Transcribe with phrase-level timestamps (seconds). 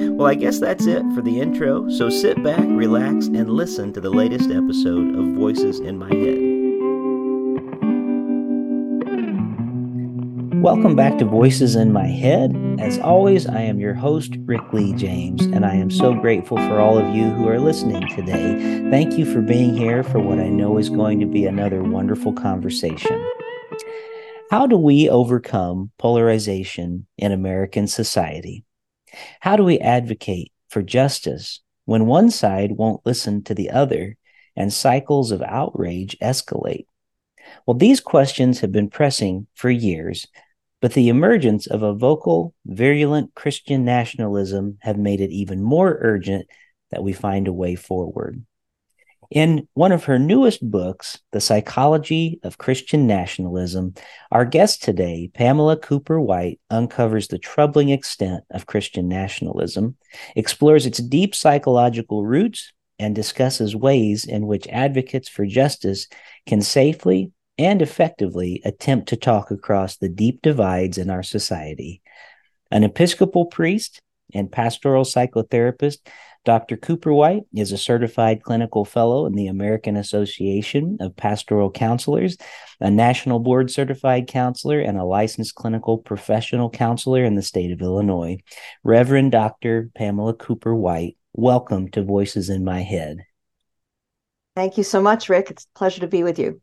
[0.00, 4.00] Well, I guess that's it for the intro, so sit back, relax, and listen to
[4.00, 6.38] the latest episode of Voices in My Head.
[10.62, 12.54] Welcome back to Voices in My Head.
[12.78, 16.78] As always, I am your host, Rick Lee James, and I am so grateful for
[16.78, 18.88] all of you who are listening today.
[18.90, 22.32] Thank you for being here for what I know is going to be another wonderful
[22.32, 23.20] conversation.
[24.52, 28.64] How do we overcome polarization in American society?
[29.40, 34.16] How do we advocate for justice when one side won't listen to the other
[34.56, 36.86] and cycles of outrage escalate?
[37.66, 40.26] Well, these questions have been pressing for years,
[40.80, 46.46] but the emergence of a vocal, virulent Christian nationalism have made it even more urgent
[46.90, 48.44] that we find a way forward.
[49.30, 53.94] In one of her newest books, The Psychology of Christian Nationalism,
[54.32, 59.96] our guest today, Pamela Cooper White, uncovers the troubling extent of Christian nationalism,
[60.34, 66.08] explores its deep psychological roots, and discusses ways in which advocates for justice
[66.46, 72.00] can safely and effectively attempt to talk across the deep divides in our society.
[72.70, 74.00] An Episcopal priest
[74.34, 75.98] and pastoral psychotherapist,
[76.44, 76.76] Dr.
[76.76, 82.36] Cooper White is a certified clinical fellow in the American Association of Pastoral Counselors,
[82.80, 87.82] a national board certified counselor, and a licensed clinical professional counselor in the state of
[87.82, 88.38] Illinois.
[88.82, 89.90] Reverend Dr.
[89.94, 93.18] Pamela Cooper White, welcome to Voices in My Head.
[94.56, 95.50] Thank you so much, Rick.
[95.50, 96.60] It's a pleasure to be with you.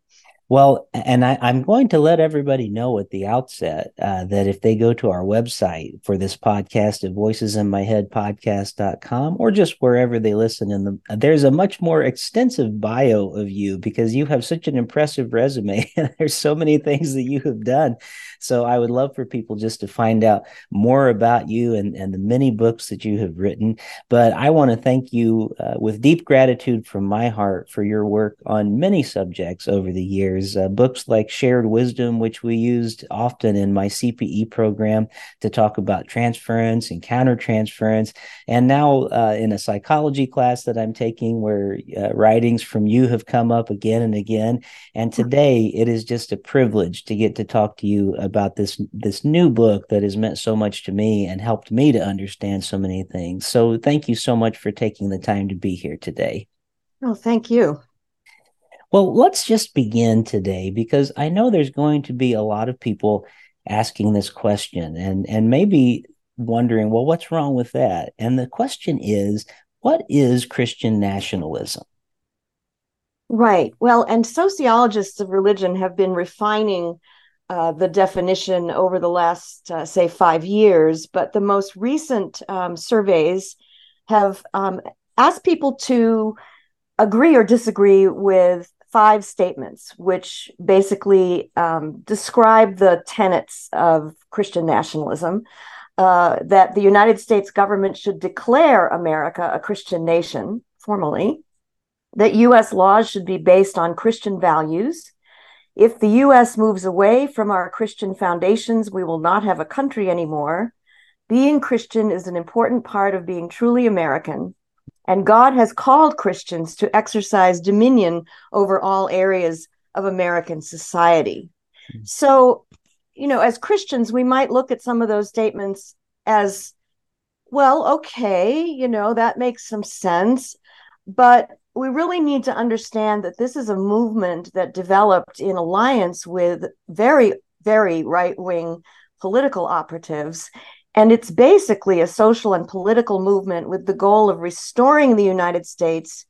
[0.48, 4.62] Well, and I, am going to let everybody know at the outset uh, that if
[4.62, 10.70] they go to our website for this podcast at voicesinmyheadpodcast.com or just wherever they listen
[10.70, 14.78] in the there's a much more extensive bio of you because you have such an
[14.78, 17.96] impressive resume and there's so many things that you have done.
[18.40, 22.14] So I would love for people just to find out more about you and, and
[22.14, 23.80] the many books that you have written.
[24.10, 28.06] But I want to thank you uh, with deep gratitude from my heart for your
[28.06, 30.58] work on many subjects over the years years.
[30.58, 35.08] Uh, books like Shared Wisdom, which we used often in my CPE program
[35.42, 38.16] to talk about transference and countertransference.
[38.48, 43.08] And now uh, in a psychology class that I'm taking, where uh, writings from you
[43.08, 44.62] have come up again and again.
[44.94, 48.80] And today it is just a privilege to get to talk to you about this,
[48.94, 52.64] this new book that has meant so much to me and helped me to understand
[52.64, 53.46] so many things.
[53.46, 56.48] So thank you so much for taking the time to be here today.
[57.02, 57.80] Oh, thank you.
[58.92, 62.80] Well, let's just begin today because I know there's going to be a lot of
[62.80, 63.26] people
[63.68, 66.06] asking this question and and maybe
[66.38, 68.14] wondering, well, what's wrong with that?
[68.20, 69.46] And the question is,
[69.80, 71.84] what is Christian nationalism?
[73.30, 73.74] Right.
[73.80, 77.00] Well, and sociologists of religion have been refining
[77.50, 82.76] uh, the definition over the last, uh, say, five years, but the most recent um,
[82.76, 83.56] surveys
[84.08, 84.82] have um,
[85.18, 86.36] asked people to
[86.98, 95.44] agree or disagree with five statements, which basically um, describe the tenets of Christian nationalism.
[95.98, 101.40] Uh, that the United States government should declare America a Christian nation formally,
[102.16, 105.12] that US laws should be based on Christian values.
[105.76, 110.10] If the US moves away from our Christian foundations, we will not have a country
[110.10, 110.74] anymore.
[111.28, 114.56] Being Christian is an important part of being truly American.
[115.08, 121.50] And God has called Christians to exercise dominion over all areas of American society.
[121.94, 122.06] Mm-hmm.
[122.06, 122.66] So,
[123.14, 126.74] you know, as Christians, we might look at some of those statements as,
[127.52, 130.56] well, okay, you know, that makes some sense.
[131.08, 136.26] But we really need to understand that this is a movement that developed in alliance
[136.26, 138.82] with very, very right wing
[139.22, 140.50] political operatives.
[140.96, 145.66] And it's basically a social and political movement with the goal of restoring the United
[145.66, 146.26] States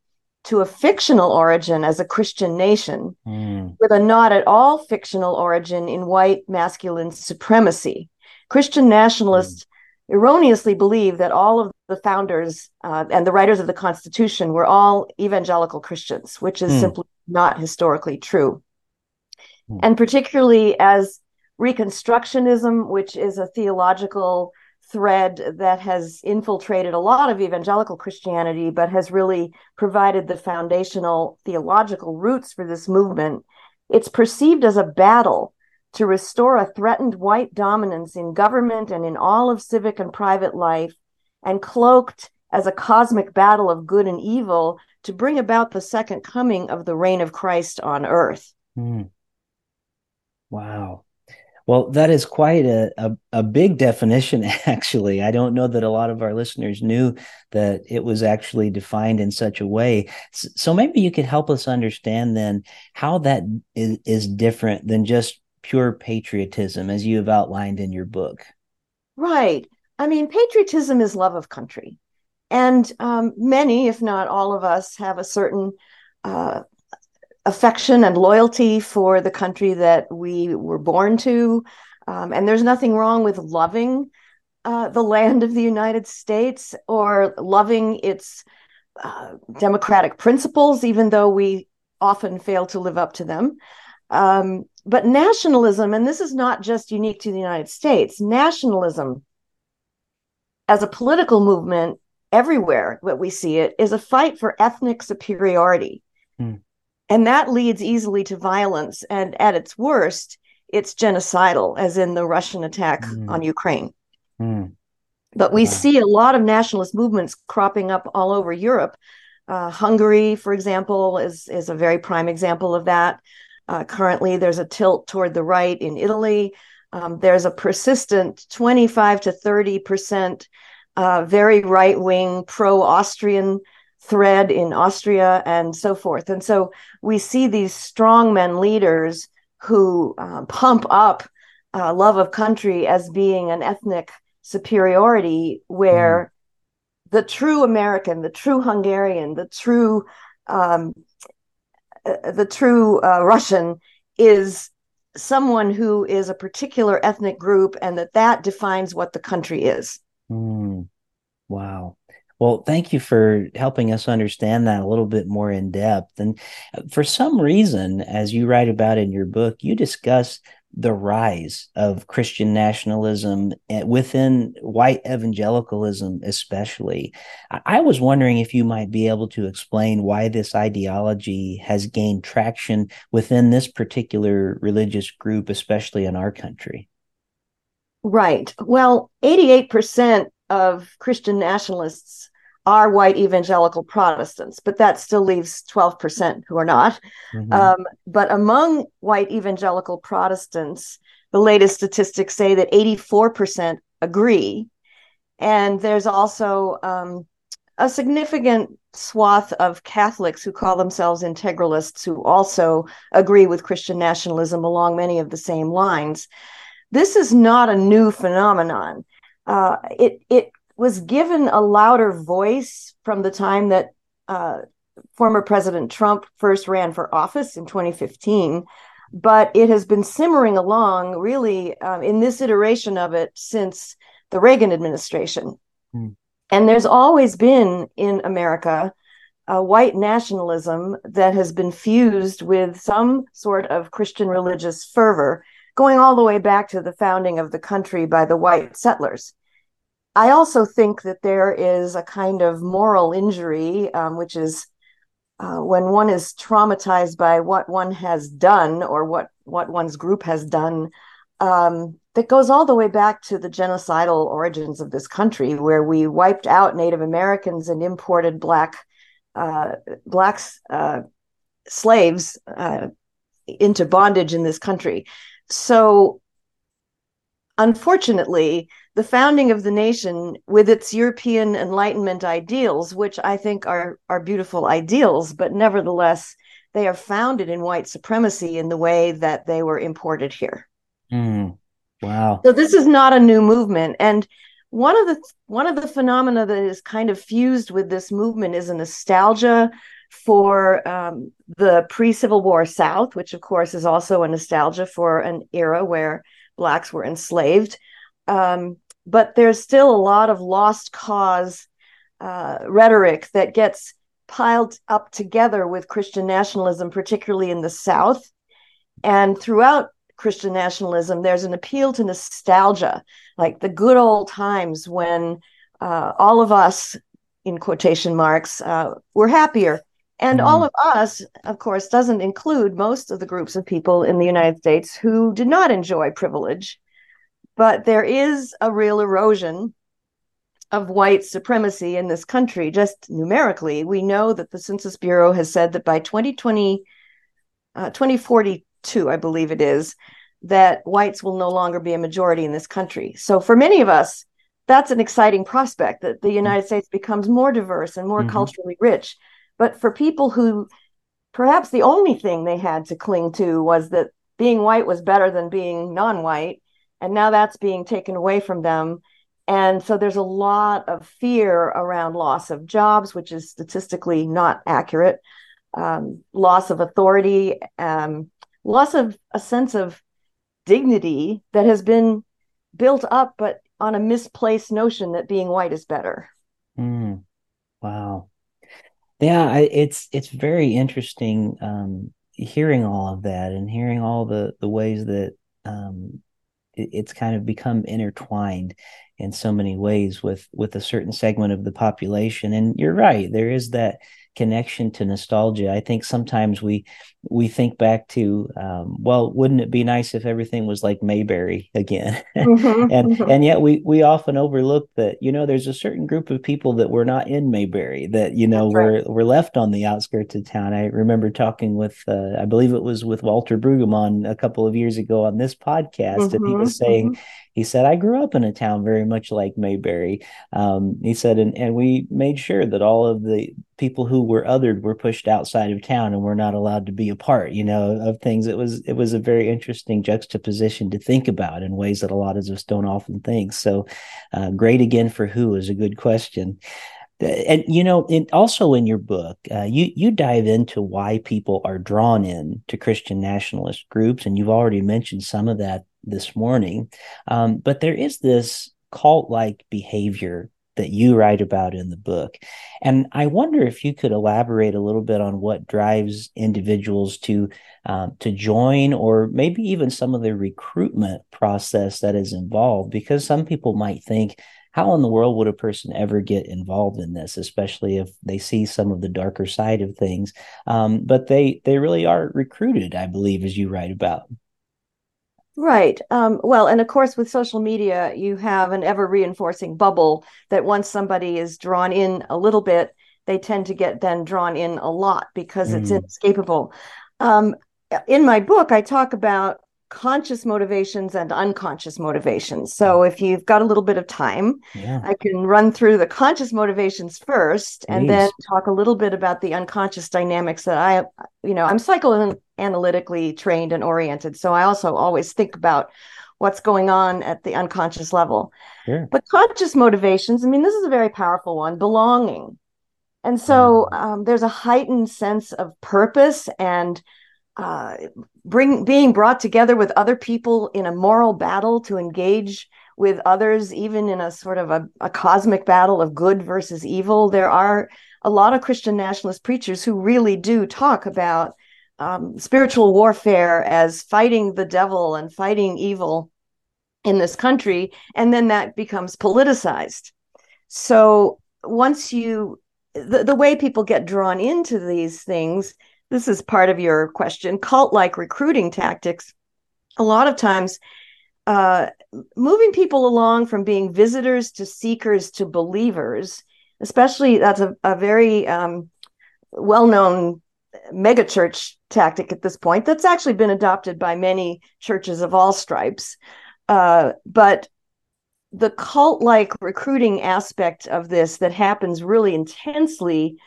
[0.46, 3.76] to a fictional origin as a Christian nation, mm.
[3.80, 8.10] with a not at all fictional origin in white masculine supremacy.
[8.50, 10.16] Christian nationalists mm.
[10.16, 14.66] erroneously believe that all of the founders uh, and the writers of the Constitution were
[14.66, 16.80] all evangelical Christians, which is mm.
[16.80, 18.64] simply not historically true.
[19.68, 19.80] Hmm.
[19.82, 21.22] And particularly as
[21.60, 24.52] Reconstructionism, which is a theological
[24.92, 31.40] thread that has infiltrated a lot of evangelical Christianity, but has really provided the foundational
[31.46, 33.46] theological roots for this movement.
[33.90, 35.54] It's perceived as a battle
[35.94, 40.54] to restore a threatened white dominance in government and in all of civic and private
[40.54, 40.94] life,
[41.44, 46.22] and cloaked as a cosmic battle of good and evil to bring about the second
[46.22, 48.54] coming of the reign of Christ on earth.
[48.78, 49.10] Mm.
[50.50, 51.05] Wow.
[51.68, 55.24] Well, that is quite a, a, a, big definition, actually.
[55.24, 57.16] I don't know that a lot of our listeners knew
[57.52, 60.10] that it was actually defined in such a way.
[60.32, 62.64] So maybe you could help us understand then
[62.94, 68.06] how that is, is different than just pure patriotism, as you have outlined in your
[68.06, 68.46] book.
[69.18, 69.66] Right.
[69.98, 71.98] I mean, patriotism is love of country.
[72.52, 75.72] And um, many, if not all of us, have a certain
[76.24, 76.62] uh,
[77.45, 81.63] affection and loyalty for the country that we were born to.
[82.07, 84.09] Um, and there's nothing wrong with loving
[84.63, 88.44] uh, the land of the United States or loving its
[89.01, 91.68] uh, democratic principles, even though we
[92.01, 93.57] often fail to live up to them.
[94.09, 99.24] Um, but nationalism, and this is not just unique to the United States, nationalism
[100.68, 102.00] as a political movement
[102.31, 106.01] everywhere that we see it is a fight for ethnic superiority.
[107.10, 109.04] And that leads easily to violence.
[109.04, 110.38] And at its worst,
[110.68, 113.30] it's genocidal, as in the Russian attack mm.
[113.30, 113.94] on Ukraine.
[114.42, 114.74] Mm.
[115.36, 115.69] But we wow.
[115.69, 118.98] see a lot of nationalist movements cropping up all over Europe.
[119.48, 123.19] Uh, Hungary, for example, is, is a very prime example of that.
[123.68, 126.54] Uh, currently, there's a tilt toward the right in Italy.
[126.92, 130.48] Um, there's a persistent 25 to 30 percent
[130.96, 133.60] uh, very right wing pro Austrian
[134.07, 136.30] thread in Austria and so forth.
[136.30, 136.72] And so
[137.02, 139.28] we see these strongmen leaders
[139.62, 141.28] who uh, pump up
[141.74, 144.12] uh, love of country as being an ethnic
[144.42, 147.12] superiority where mm.
[147.12, 150.06] the true American, the true Hungarian, the true
[150.48, 150.94] um,
[152.06, 153.80] uh, the true uh, Russian
[154.18, 154.69] is
[155.18, 160.00] someone who is a particular ethnic group and that that defines what the country is.
[160.31, 160.88] Mm.
[161.48, 161.98] Wow.
[162.40, 166.20] Well, thank you for helping us understand that a little bit more in depth.
[166.20, 166.38] And
[166.78, 170.42] uh, for some reason, as you write about in your book, you discuss
[170.78, 177.14] the rise of Christian nationalism eh, within white evangelicalism, especially.
[177.66, 182.26] I was wondering if you might be able to explain why this ideology has gained
[182.26, 186.90] traction within this particular religious group, especially in our country.
[188.04, 188.54] Right.
[188.60, 192.30] Well, 88% of Christian nationalists
[192.65, 197.00] are white evangelical Protestants, but that still leaves 12% who are not.
[197.33, 197.53] Mm-hmm.
[197.53, 200.97] Um, but among white evangelical Protestants,
[201.31, 204.68] the latest statistics say that 84% agree.
[205.37, 207.28] And there's also um,
[207.78, 214.64] a significant swath of Catholics who call themselves integralists who also agree with Christian nationalism
[214.64, 216.28] along many of the same lines.
[216.92, 219.04] This is not a new phenomenon
[219.47, 223.90] uh, it it was given a louder voice from the time that
[224.28, 224.59] uh,
[225.16, 228.66] former President Trump first ran for office in 2015,
[229.14, 233.95] but it has been simmering along really um, in this iteration of it since
[234.31, 235.57] the Reagan administration.
[235.94, 236.09] Hmm.
[236.52, 238.94] And there's always been in America
[239.47, 245.45] a white nationalism that has been fused with some sort of Christian religious fervor
[245.76, 249.34] going all the way back to the founding of the country by the white settlers.
[250.16, 254.66] I also think that there is a kind of moral injury, um, which is
[255.40, 260.24] uh, when one is traumatized by what one has done or what what one's group
[260.24, 260.90] has done,
[261.42, 265.84] um, that goes all the way back to the genocidal origins of this country, where
[265.84, 268.78] we wiped out Native Americans and imported black
[269.36, 269.74] uh,
[270.06, 271.02] blacks uh,
[271.68, 272.88] slaves uh,
[273.46, 275.06] into bondage in this country.
[275.49, 276.21] So,
[277.57, 283.99] unfortunately, the founding of the nation with its European Enlightenment ideals, which I think are,
[284.09, 286.35] are beautiful ideals, but nevertheless,
[286.73, 290.68] they are founded in white supremacy in the way that they were imported here.
[291.11, 291.57] Mm,
[292.02, 292.42] wow.
[292.45, 293.95] So this is not a new movement.
[293.99, 294.28] And
[294.71, 298.56] one of the one of the phenomena that is kind of fused with this movement
[298.56, 299.71] is a nostalgia
[300.24, 305.19] for um, the pre Civil War South, which of course is also a nostalgia for
[305.19, 306.24] an era where
[306.57, 307.78] Blacks were enslaved.
[308.28, 311.68] Um, but there's still a lot of lost cause
[312.19, 313.94] uh, rhetoric that gets
[314.28, 318.24] piled up together with Christian nationalism, particularly in the South.
[319.04, 323.04] And throughout Christian nationalism, there's an appeal to nostalgia,
[323.38, 325.40] like the good old times when
[325.81, 326.95] uh, all of us,
[327.44, 329.81] in quotation marks, uh, were happier.
[330.19, 330.45] And mm.
[330.45, 334.26] all of us, of course, doesn't include most of the groups of people in the
[334.26, 336.80] United States who did not enjoy privilege.
[337.57, 339.74] But there is a real erosion
[340.72, 343.84] of white supremacy in this country, just numerically.
[343.84, 346.84] We know that the Census Bureau has said that by 2020,
[347.76, 349.95] uh, 2042, I believe it is,
[350.44, 353.14] that whites will no longer be a majority in this country.
[353.14, 354.26] So for many of us,
[354.68, 358.31] that's an exciting prospect that the United States becomes more diverse and more mm-hmm.
[358.31, 359.18] culturally rich.
[359.57, 360.68] But for people who
[361.33, 365.31] perhaps the only thing they had to cling to was that being white was better
[365.31, 366.62] than being non white,
[367.02, 369.02] and now that's being taken away from them
[369.47, 374.62] and so there's a lot of fear around loss of jobs, which is statistically not
[374.66, 375.19] accurate,
[375.76, 378.31] um, loss of authority, um,
[378.64, 380.02] loss of a sense of
[380.66, 382.24] dignity that has been
[382.76, 386.30] built up, but on a misplaced notion that being white is better.
[386.80, 387.24] Mm.
[387.81, 388.30] Wow.
[389.26, 394.54] Yeah, I, it's it's very interesting um, hearing all of that and hearing all the
[394.60, 395.34] the ways that
[395.66, 396.22] um,
[396.76, 398.76] it, it's kind of become intertwined
[399.18, 402.54] in so many ways with with a certain segment of the population.
[402.54, 404.00] And you're right there is that
[404.35, 406.85] connection to nostalgia i think sometimes we
[407.30, 411.69] we think back to um, well wouldn't it be nice if everything was like mayberry
[411.73, 413.30] again mm-hmm, and mm-hmm.
[413.30, 416.73] and yet we we often overlook that you know there's a certain group of people
[416.73, 419.09] that were not in mayberry that you know That's were right.
[419.09, 422.83] were left on the outskirts of town i remember talking with uh, i believe it
[422.83, 426.56] was with walter brueggemann a couple of years ago on this podcast mm-hmm, and he
[426.56, 427.21] was mm-hmm, saying mm-hmm.
[427.56, 430.21] He said i grew up in a town very much like mayberry.
[430.54, 434.44] Um, he said and, and we made sure that all of the people who were
[434.44, 437.64] othered were pushed outside of town and were not allowed to be a part you
[437.64, 438.45] know of things.
[438.45, 442.16] It was it was a very interesting juxtaposition to think about in ways that a
[442.16, 443.54] lot of us don't often think.
[443.54, 443.88] So
[444.33, 446.59] uh, great again for who is a good question.
[447.21, 451.62] And you know in, also in your book uh, you you dive into why people
[451.64, 456.35] are drawn in to christian nationalist groups and you've already mentioned some of that this
[456.35, 456.90] morning
[457.28, 462.38] um, but there is this cult like behavior that you write about in the book.
[462.81, 467.50] And I wonder if you could elaborate a little bit on what drives individuals to
[467.85, 472.92] um, to join, or maybe even some of the recruitment process that is involved.
[472.92, 474.40] Because some people might think,
[474.71, 478.38] how in the world would a person ever get involved in this, especially if they
[478.38, 480.33] see some of the darker side of things?
[480.68, 484.24] Um, but they they really are recruited, I believe, as you write about.
[485.57, 486.00] Right.
[486.12, 490.66] Um, well, and of course, with social media, you have an ever reinforcing bubble that
[490.66, 492.94] once somebody is drawn in a little bit,
[493.26, 495.81] they tend to get then drawn in a lot because mm.
[495.81, 496.74] it's inescapable.
[497.19, 497.56] Um,
[498.07, 502.73] in my book, I talk about conscious motivations and unconscious motivations.
[502.73, 505.01] So if you've got a little bit of time, yeah.
[505.04, 509.42] I can run through the conscious motivations first and then talk a little bit about
[509.42, 511.04] the unconscious dynamics that I,
[511.47, 514.38] you know, I'm psychoanalytically trained and oriented.
[514.38, 515.91] So I also always think about
[516.39, 518.51] what's going on at the unconscious level.
[518.86, 519.08] Sure.
[519.12, 522.58] But conscious motivations, I mean, this is a very powerful one belonging.
[523.23, 523.95] And so mm.
[523.97, 527.01] um, there's a heightened sense of purpose and
[527.58, 527.95] uh,
[528.43, 533.74] bring being brought together with other people in a moral battle to engage with others,
[533.74, 537.30] even in a sort of a, a cosmic battle of good versus evil.
[537.30, 537.89] There are
[538.21, 541.56] a lot of Christian nationalist preachers who really do talk about
[542.00, 546.32] um, spiritual warfare as fighting the devil and fighting evil
[547.04, 550.12] in this country, and then that becomes politicized.
[550.67, 552.60] So once you,
[552.93, 555.76] the, the way people get drawn into these things
[556.10, 557.58] this is part of your question.
[557.58, 559.34] Cult like recruiting tactics.
[559.97, 560.80] A lot of times
[561.47, 561.88] uh,
[562.36, 566.43] moving people along from being visitors to seekers to believers
[566.82, 568.89] especially that's a, a very um,
[569.52, 570.41] well-known
[570.93, 576.17] megachurch tactic at this point that's actually been adopted by many churches of all stripes.
[576.67, 577.69] Uh, but
[578.52, 583.38] the cult like recruiting aspect of this that happens really intensely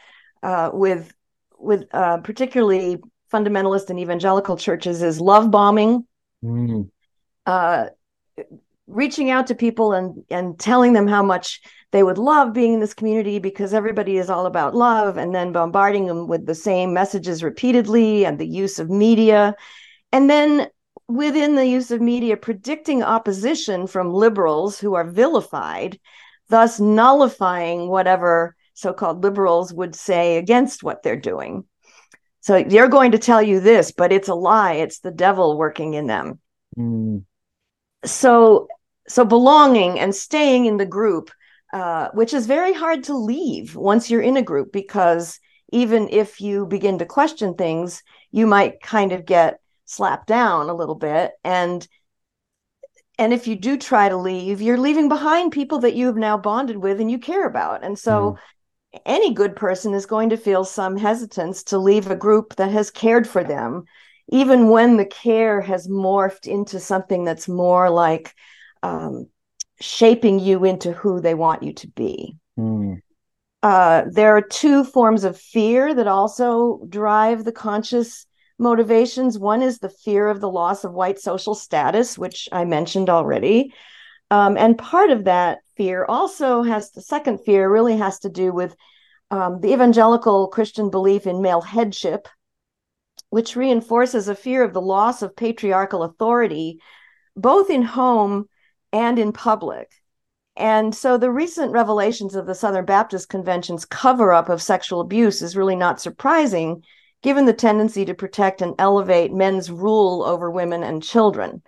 [0.43, 1.12] uh, with
[1.59, 2.99] with uh, particularly
[3.33, 6.07] fundamentalist and evangelical churches is love bombing.
[6.43, 6.91] Mm.
[7.45, 7.87] Uh,
[8.88, 11.61] reaching out to people and and telling them how much
[11.93, 15.53] they would love being in this community because everybody is all about love and then
[15.53, 19.55] bombarding them with the same messages repeatedly and the use of media
[20.11, 20.69] and then
[21.07, 25.99] within the use of media predicting opposition from liberals who are vilified
[26.49, 31.65] thus nullifying whatever so-called liberals would say against what they're doing.
[32.41, 34.75] So they're going to tell you this but it's a lie.
[34.75, 36.39] It's the devil working in them.
[36.79, 37.25] Mm.
[38.05, 38.69] so
[39.09, 41.31] so belonging and staying in the group
[41.73, 45.41] uh, which is very hard to leave once you're in a group because
[45.73, 49.59] even if you begin to question things you might kind of get
[49.89, 51.33] slapped down a little bit.
[51.43, 51.87] And
[53.19, 56.39] and if you do try to leave you're leaving behind people that you have now
[56.39, 57.83] bonded with and you care about.
[57.83, 58.39] And so mm.
[59.04, 62.90] Any good person is going to feel some hesitance to leave a group that has
[62.90, 63.85] cared for them
[64.30, 68.35] even when the care has morphed into something that's more like
[68.83, 69.26] um,
[69.80, 72.37] shaping you into who they want you to be.
[72.59, 73.00] Mm.
[73.62, 78.26] Uh, there are two forms of fear that also drive the conscious
[78.59, 79.38] motivations.
[79.38, 83.73] One is the fear of the loss of white social status, which I mentioned already.
[84.30, 88.53] Um, and part of that fear also has the second fear really has to do
[88.53, 88.77] with
[89.31, 92.29] um, the evangelical Christian belief in male headship,
[93.31, 96.81] which reinforces a fear of the loss of patriarchal authority,
[97.37, 98.49] both in home
[98.93, 99.91] and in public.
[100.57, 105.41] And so the recent revelations of the Southern Baptist Convention's cover up of sexual abuse
[105.41, 106.83] is really not surprising,
[107.23, 111.63] given the tendency to protect and elevate men's rule over women and children.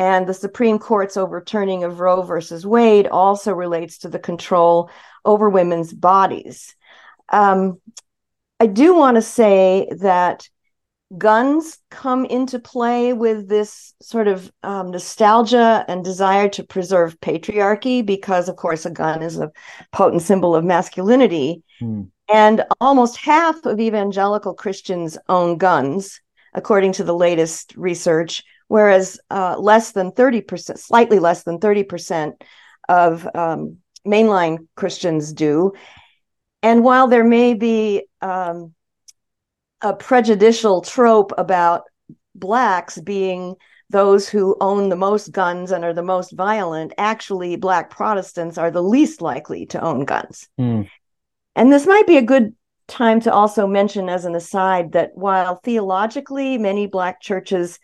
[0.00, 4.90] And the Supreme Court's overturning of Roe versus Wade also relates to the control
[5.26, 6.74] over women's bodies.
[7.28, 7.78] Um,
[8.58, 10.48] I do want to say that
[11.18, 18.04] guns come into play with this sort of um, nostalgia and desire to preserve patriarchy
[18.04, 19.50] because of course a gun is a
[19.92, 22.02] potent symbol of masculinity hmm.
[22.32, 26.20] and almost half of evangelical christians own guns
[26.54, 32.34] according to the latest research whereas uh, less than 30% slightly less than 30%
[32.88, 35.72] of um, mainline christians do
[36.62, 38.72] and while there may be um,
[39.82, 41.82] a prejudicial trope about
[42.34, 43.56] blacks being
[43.90, 48.70] those who own the most guns and are the most violent actually black protestants are
[48.70, 50.88] the least likely to own guns mm.
[51.56, 52.54] and this might be a good
[52.86, 57.78] time to also mention as an aside that while theologically many black churches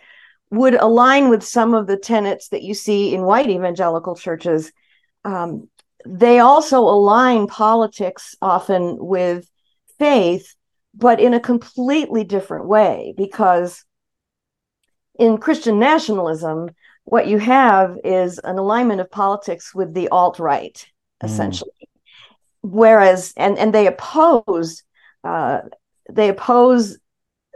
[0.51, 4.73] would align with some of the tenets that you see in white evangelical churches
[5.25, 5.69] um,
[6.07, 9.49] they also align politics often with
[9.99, 10.55] faith
[10.95, 13.85] but in a completely different way because
[15.19, 16.71] in Christian nationalism,
[17.05, 20.75] what you have is an alignment of politics with the alt right,
[21.23, 21.27] mm.
[21.27, 21.71] essentially.
[22.63, 24.83] Whereas, and and they oppose,
[25.23, 25.61] uh,
[26.11, 26.99] they oppose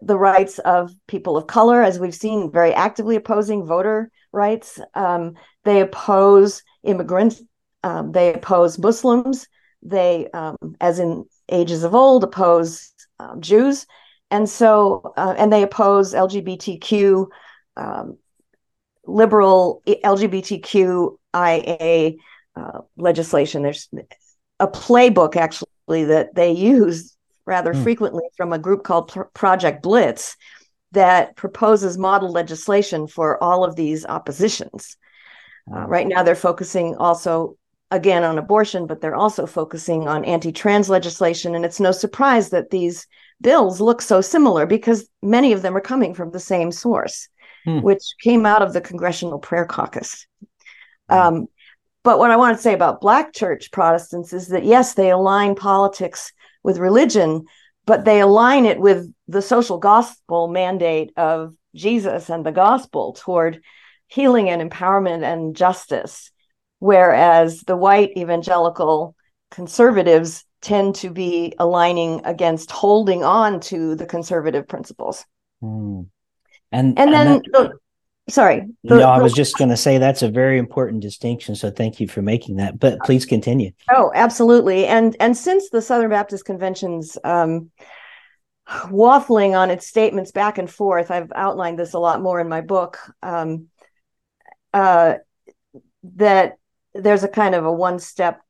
[0.02, 4.80] the rights of people of color, as we've seen, very actively opposing voter rights.
[4.94, 5.34] Um,
[5.64, 7.42] they oppose immigrants.
[7.82, 9.46] Um, they oppose Muslims.
[9.82, 13.86] They, um, as in ages of old, oppose um, Jews,
[14.30, 17.26] and so uh, and they oppose LGBTQ
[17.76, 18.18] um,
[19.06, 21.16] liberal LGBTQIA
[22.56, 23.62] uh, legislation.
[23.62, 23.88] There's
[24.58, 27.82] a playbook actually that they use rather mm.
[27.82, 30.36] frequently from a group called Project Blitz
[30.92, 34.96] that proposes model legislation for all of these oppositions.
[35.72, 37.56] Uh, right now, they're focusing also
[37.90, 41.54] again on abortion, but they're also focusing on anti trans legislation.
[41.54, 43.06] And it's no surprise that these
[43.40, 47.28] bills look so similar because many of them are coming from the same source,
[47.64, 47.80] hmm.
[47.80, 50.26] which came out of the Congressional Prayer Caucus.
[51.08, 51.16] Hmm.
[51.16, 51.46] Um,
[52.02, 55.54] but what I want to say about Black church Protestants is that, yes, they align
[55.54, 57.44] politics with religion,
[57.86, 63.62] but they align it with the social gospel mandate of Jesus and the gospel toward
[64.08, 66.30] healing and empowerment and justice
[66.80, 69.14] whereas the white evangelical
[69.52, 75.24] conservatives tend to be aligning against holding on to the conservative principles.
[75.62, 76.08] Mm.
[76.72, 77.72] And and, and then that, the,
[78.30, 78.66] sorry.
[78.84, 81.54] The, no, I was just going to say that's a very important distinction.
[81.54, 82.78] So thank you for making that.
[82.78, 83.72] But please continue.
[83.90, 84.86] Oh, absolutely.
[84.86, 87.70] And and since the Southern Baptist Convention's um,
[88.68, 92.60] waffling on its statements back and forth, I've outlined this a lot more in my
[92.60, 92.98] book.
[93.22, 93.66] Um,
[94.72, 95.14] uh,
[96.16, 96.56] that
[96.94, 98.40] there's a kind of a one step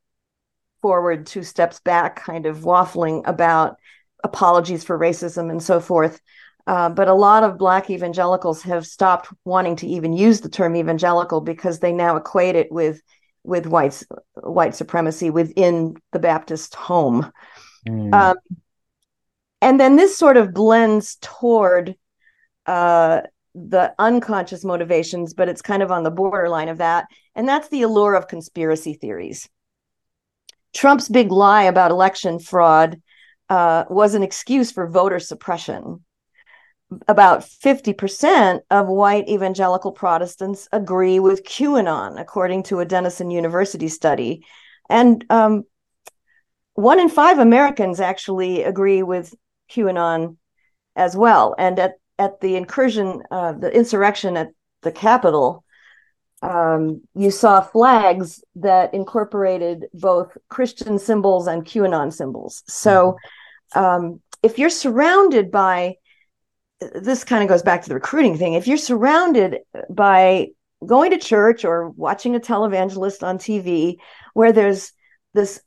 [0.81, 3.77] forward, two steps back kind of waffling about
[4.23, 6.19] apologies for racism and so forth.
[6.67, 10.75] Uh, but a lot of Black evangelicals have stopped wanting to even use the term
[10.75, 13.01] evangelical because they now equate it with
[13.43, 14.03] with white
[14.35, 17.31] white supremacy within the Baptist home.
[17.87, 18.13] Mm.
[18.13, 18.37] Um,
[19.61, 21.95] and then this sort of blends toward
[22.65, 23.21] uh,
[23.53, 27.05] the unconscious motivations, but it's kind of on the borderline of that.
[27.35, 29.49] And that's the allure of conspiracy theories.
[30.73, 33.01] Trump's big lie about election fraud
[33.49, 36.03] uh, was an excuse for voter suppression.
[37.07, 44.45] About 50% of white evangelical Protestants agree with QAnon, according to a Denison University study.
[44.89, 45.63] And um,
[46.73, 49.33] one in five Americans actually agree with
[49.71, 50.35] QAnon
[50.95, 51.55] as well.
[51.57, 54.49] And at, at the incursion, uh, the insurrection at
[54.81, 55.63] the Capitol,
[56.41, 62.63] um, you saw flags that incorporated both Christian symbols and QAnon symbols.
[62.67, 63.17] So
[63.73, 63.79] mm-hmm.
[63.79, 65.97] um, if you're surrounded by,
[66.95, 70.47] this kind of goes back to the recruiting thing, if you're surrounded by
[70.85, 73.97] going to church or watching a televangelist on TV
[74.33, 74.93] where there's
[75.33, 75.61] this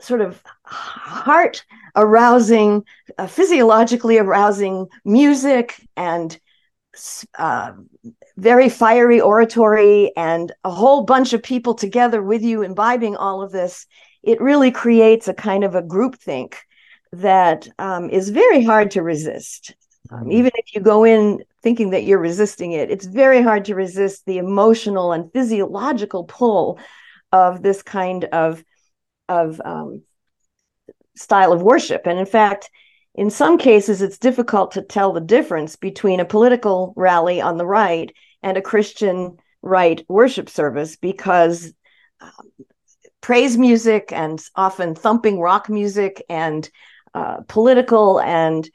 [0.00, 1.64] sort of heart
[1.96, 2.84] arousing,
[3.18, 6.38] uh, physiologically arousing music and
[7.38, 7.72] uh,
[8.36, 13.52] very fiery oratory and a whole bunch of people together with you imbibing all of
[13.52, 13.86] this,
[14.22, 16.54] it really creates a kind of a groupthink
[17.12, 19.74] that um, is very hard to resist.
[20.10, 23.74] Um, even if you go in thinking that you're resisting it, it's very hard to
[23.74, 26.78] resist the emotional and physiological pull
[27.32, 28.64] of this kind of
[29.28, 30.02] of um,
[31.14, 32.06] style of worship.
[32.06, 32.70] And in fact,
[33.14, 37.66] in some cases, it's difficult to tell the difference between a political rally on the
[37.66, 41.72] right and a Christian right worship service because
[42.20, 42.30] um,
[43.20, 46.68] praise music and often thumping rock music and
[47.14, 48.68] uh, political and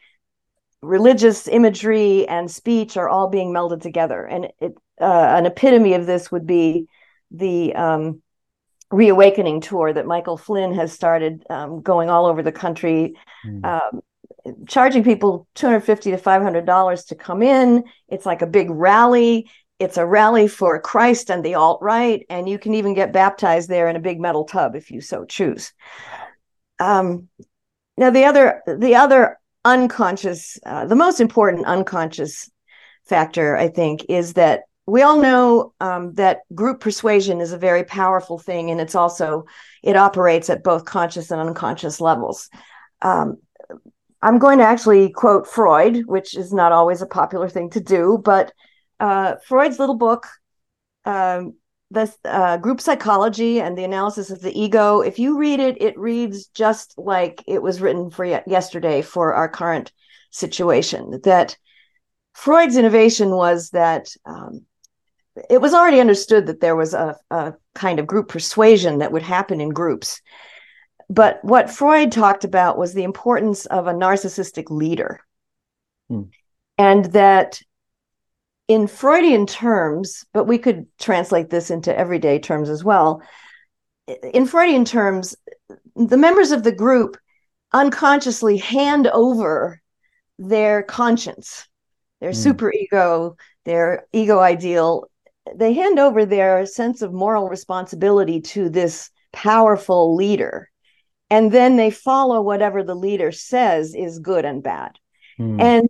[0.82, 4.26] religious imagery and speech are all being melded together.
[4.26, 6.88] And it, uh, an epitome of this would be
[7.32, 8.22] the um,
[8.92, 13.16] reawakening tour that Michael Flynn has started um, going all over the country.
[13.46, 13.66] Mm.
[13.66, 14.02] Um,
[14.68, 19.98] charging people 250 to 500 dollars to come in it's like a big rally it's
[19.98, 23.96] a rally for christ and the alt-right and you can even get baptized there in
[23.96, 25.74] a big metal tub if you so choose
[26.80, 27.28] um,
[27.98, 32.50] now the other the other unconscious uh, the most important unconscious
[33.04, 37.84] factor i think is that we all know um, that group persuasion is a very
[37.84, 39.46] powerful thing and it's also
[39.84, 42.50] it operates at both conscious and unconscious levels.
[43.02, 43.38] Um,
[44.22, 48.22] i'm going to actually quote freud which is not always a popular thing to do
[48.24, 48.54] but
[49.00, 50.28] uh, freud's little book
[51.04, 51.56] um,
[51.96, 55.98] the uh, group psychology and the analysis of the ego if you read it it
[55.98, 59.92] reads just like it was written for yesterday for our current
[60.30, 61.58] situation that
[62.34, 64.66] freud's innovation was that um,
[65.50, 69.22] it was already understood that there was a, a kind of group persuasion that would
[69.22, 70.22] happen in groups.
[71.10, 75.20] But what Freud talked about was the importance of a narcissistic leader.
[76.10, 76.24] Hmm.
[76.78, 77.62] And that
[78.68, 83.22] in Freudian terms, but we could translate this into everyday terms as well.
[84.34, 85.36] In Freudian terms,
[85.96, 87.18] the members of the group
[87.74, 89.82] unconsciously hand over
[90.38, 91.68] their conscience,
[92.22, 92.54] their mm.
[92.54, 95.10] superego, their ego ideal
[95.54, 100.70] they hand over their sense of moral responsibility to this powerful leader
[101.30, 104.98] and then they follow whatever the leader says is good and bad
[105.40, 105.62] mm.
[105.62, 105.90] and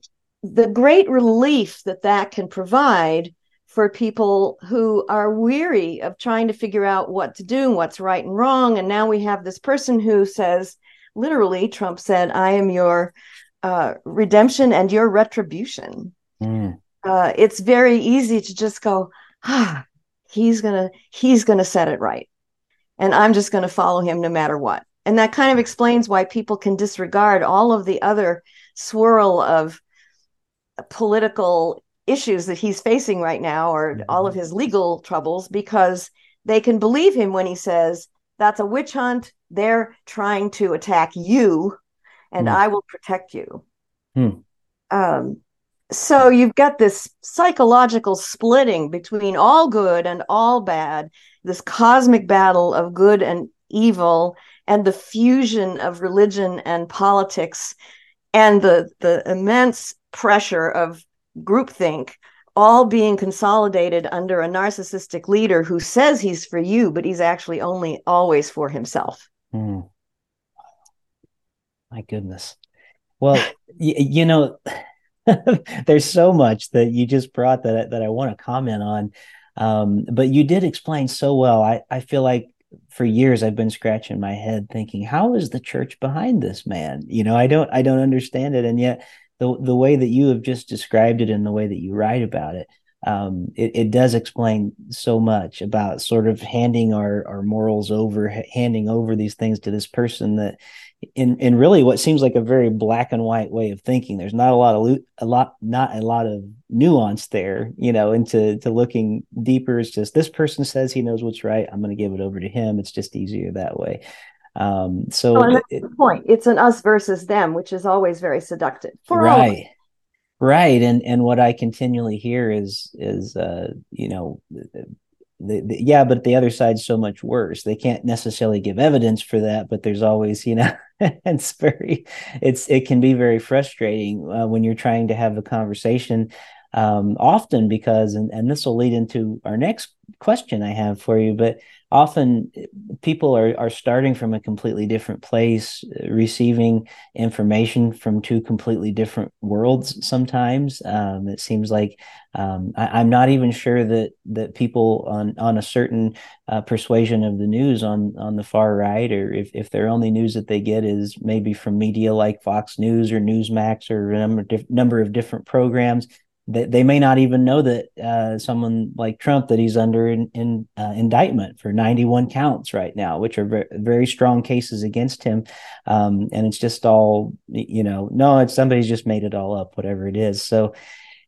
[0.54, 3.34] the great relief that that can provide
[3.68, 8.00] for people who are weary of trying to figure out what to do and what's
[8.00, 8.78] right and wrong.
[8.78, 10.78] And now we have this person who says
[11.16, 13.14] literally trump said i am your
[13.64, 16.14] uh, redemption and your retribution.
[16.44, 16.78] Mm.
[17.04, 19.10] uh, it's very easy to just go
[19.44, 19.86] ah,
[20.30, 22.30] he's gonna he's gonna set it right.
[23.00, 24.86] And i'm just going to follow him no matter what.
[25.06, 28.44] And that kind of explains why people can disregard all of the other
[28.76, 29.80] swirl of
[30.90, 34.42] political issues that he's facing right now or all of mm-hmm.
[34.42, 36.12] his legal troubles because
[36.46, 38.08] they can believe him when he says
[38.38, 41.76] that's a witch hunt they're trying to attack you
[42.32, 42.52] and mm.
[42.56, 43.64] i will protect you
[44.16, 44.44] mm.
[44.92, 45.38] um,
[45.92, 51.10] so you've got this psychological splitting between all good and all bad
[51.44, 54.36] this cosmic battle of good and evil
[54.68, 57.74] and the fusion of religion and politics
[58.34, 61.04] and the the immense pressure of
[61.44, 62.12] groupthink
[62.56, 67.62] all being consolidated under a narcissistic leader who says he's for you but he's actually
[67.62, 69.88] only always for himself mm.
[71.92, 72.56] my goodness
[73.20, 73.36] well
[73.80, 74.58] y- you know
[75.86, 79.12] there's so much that you just brought that that I want to comment on.
[79.58, 81.62] Um, but you did explain so well.
[81.62, 82.48] I, I feel like
[82.90, 87.04] for years I've been scratching my head thinking, how is the church behind this man?
[87.08, 88.66] You know, I don't I don't understand it.
[88.66, 89.08] And yet
[89.40, 92.24] the the way that you have just described it and the way that you write
[92.24, 92.68] about it,
[93.06, 98.34] um, it, it does explain so much about sort of handing our, our morals over,
[98.52, 100.58] handing over these things to this person that
[101.14, 104.18] in in really what seems like a very black and white way of thinking.
[104.18, 108.12] There's not a lot of a lot not a lot of nuance there, you know,
[108.12, 109.80] into to looking deeper.
[109.80, 111.68] It's just this person says he knows what's right.
[111.72, 112.80] I'm going to give it over to him.
[112.80, 114.02] It's just easier that way.
[114.56, 116.26] Um, so oh, it, the point.
[116.28, 118.92] It's an us versus them, which is always very seductive.
[119.10, 119.68] right.
[120.40, 120.82] Right.
[120.82, 124.42] And and what I continually hear is is uh, you know,
[125.40, 127.64] the, the, yeah, but the other side's so much worse.
[127.64, 132.06] They can't necessarily give evidence for that, but there's always, you know, it's very,
[132.42, 136.32] it's it can be very frustrating uh, when you're trying to have a conversation.
[136.76, 141.18] Um, often because, and, and this will lead into our next question I have for
[141.18, 141.60] you, but
[141.90, 142.52] often
[143.02, 146.86] people are, are starting from a completely different place, receiving
[147.16, 150.82] information from two completely different worlds sometimes.
[150.84, 151.98] Um, it seems like
[152.34, 156.16] um, I, am not even sure that that people on, on a certain
[156.50, 160.12] uh, persuasion of the news on, on the far right, or if, if their only
[160.12, 164.20] news that they get is maybe from media like Fox News or Newsmax or a
[164.20, 166.08] number, number of different programs,
[166.48, 170.30] they, they may not even know that uh, someone like Trump that he's under in,
[170.34, 175.24] in uh, indictment for 91 counts right now, which are very, very strong cases against
[175.24, 175.46] him.
[175.88, 179.76] Um, and it's just all you know, no, it's somebody's just made it all up,
[179.76, 180.44] whatever it is.
[180.44, 180.76] So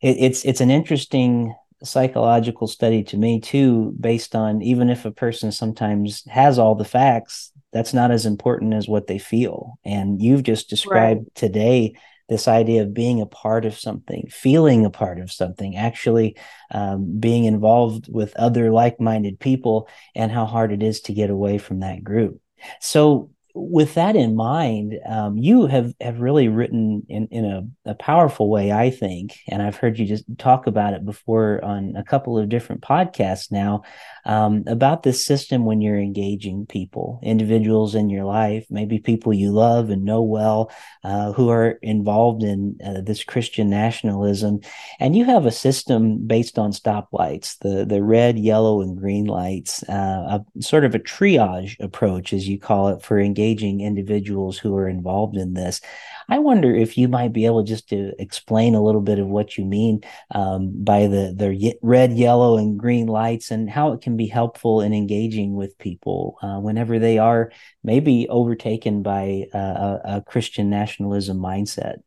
[0.01, 5.11] it, it's it's an interesting psychological study to me too, based on even if a
[5.11, 9.79] person sometimes has all the facts, that's not as important as what they feel.
[9.83, 11.35] And you've just described right.
[11.35, 11.95] today
[12.29, 16.35] this idea of being a part of something, feeling a part of something, actually
[16.71, 21.29] um, being involved with other like minded people, and how hard it is to get
[21.29, 22.39] away from that group.
[22.81, 27.95] So, with that in mind, um, you have have really written in in a, a,
[27.95, 32.03] powerful way, I think, and I've heard you just talk about it before on a
[32.03, 33.81] couple of different podcasts now
[34.25, 39.51] um, about this system when you're engaging people, individuals in your life, maybe people you
[39.51, 40.71] love and know well,
[41.03, 44.59] uh, who are involved in uh, this Christian nationalism,
[44.99, 49.83] and you have a system based on stoplights, the the red, yellow, and green lights,
[49.89, 54.57] uh, a sort of a triage approach, as you call it, for engaging engaging individuals
[54.57, 55.81] who are involved in this.
[56.29, 59.57] I wonder if you might be able just to explain a little bit of what
[59.57, 64.17] you mean um, by the the red, yellow, and green lights, and how it can
[64.17, 67.51] be helpful in engaging with people uh, whenever they are
[67.83, 72.01] maybe overtaken by a, a Christian nationalism mindset.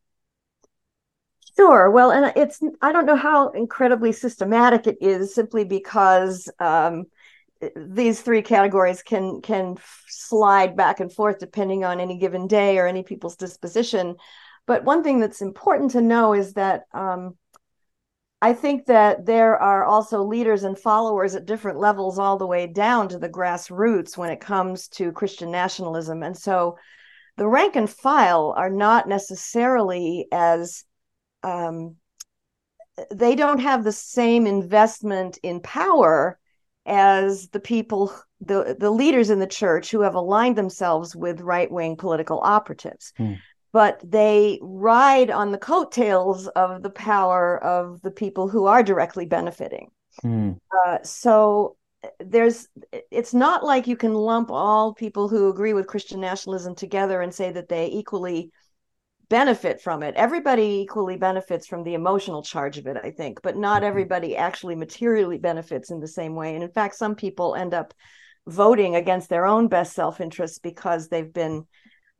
[1.57, 1.91] Sure.
[1.91, 7.07] Well, and it's I don't know how incredibly systematic it is, simply because um,
[7.77, 9.77] these three categories can can
[10.09, 14.17] slide back and forth depending on any given day or any people's disposition.
[14.67, 17.37] But one thing that's important to know is that um,
[18.43, 22.67] i think that there are also leaders and followers at different levels all the way
[22.67, 26.23] down to the grassroots when it comes to christian nationalism.
[26.23, 26.79] And so
[27.37, 30.85] the rank and file are not necessarily as
[31.43, 31.97] um,
[33.11, 36.39] they don't have the same investment in power
[36.87, 41.97] as the people the the leaders in the church who have aligned themselves with right-wing
[41.97, 43.39] political operatives mm.
[43.73, 49.27] but they ride on the coattails of the power of the people who are directly
[49.27, 49.91] benefiting
[50.25, 50.57] mm.
[50.87, 51.77] uh, so
[52.19, 52.67] there's
[53.11, 57.35] it's not like you can lump all people who agree with christian nationalism together and
[57.35, 58.51] say that they equally
[59.31, 60.15] benefit from it.
[60.17, 63.89] Everybody equally benefits from the emotional charge of it, I think, but not mm-hmm.
[63.89, 66.55] everybody actually materially benefits in the same way.
[66.55, 67.95] And in fact, some people end up
[68.47, 71.65] voting against their own best self-interest because they've been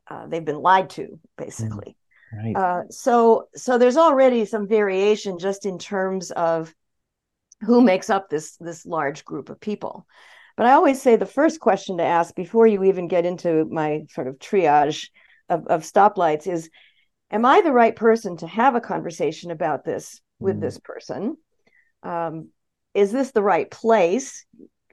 [0.09, 1.97] uh, they've been lied to, basically.
[2.35, 2.57] Mm, right.
[2.57, 6.73] Uh, so so there's already some variation just in terms of
[7.63, 10.07] who makes up this this large group of people.
[10.57, 14.05] But I always say the first question to ask before you even get into my
[14.11, 15.09] sort of triage
[15.49, 16.71] of, of stoplights is
[17.31, 20.61] am I the right person to have a conversation about this with mm.
[20.61, 21.37] this person?
[22.03, 22.49] Um,
[22.95, 24.45] is this the right place?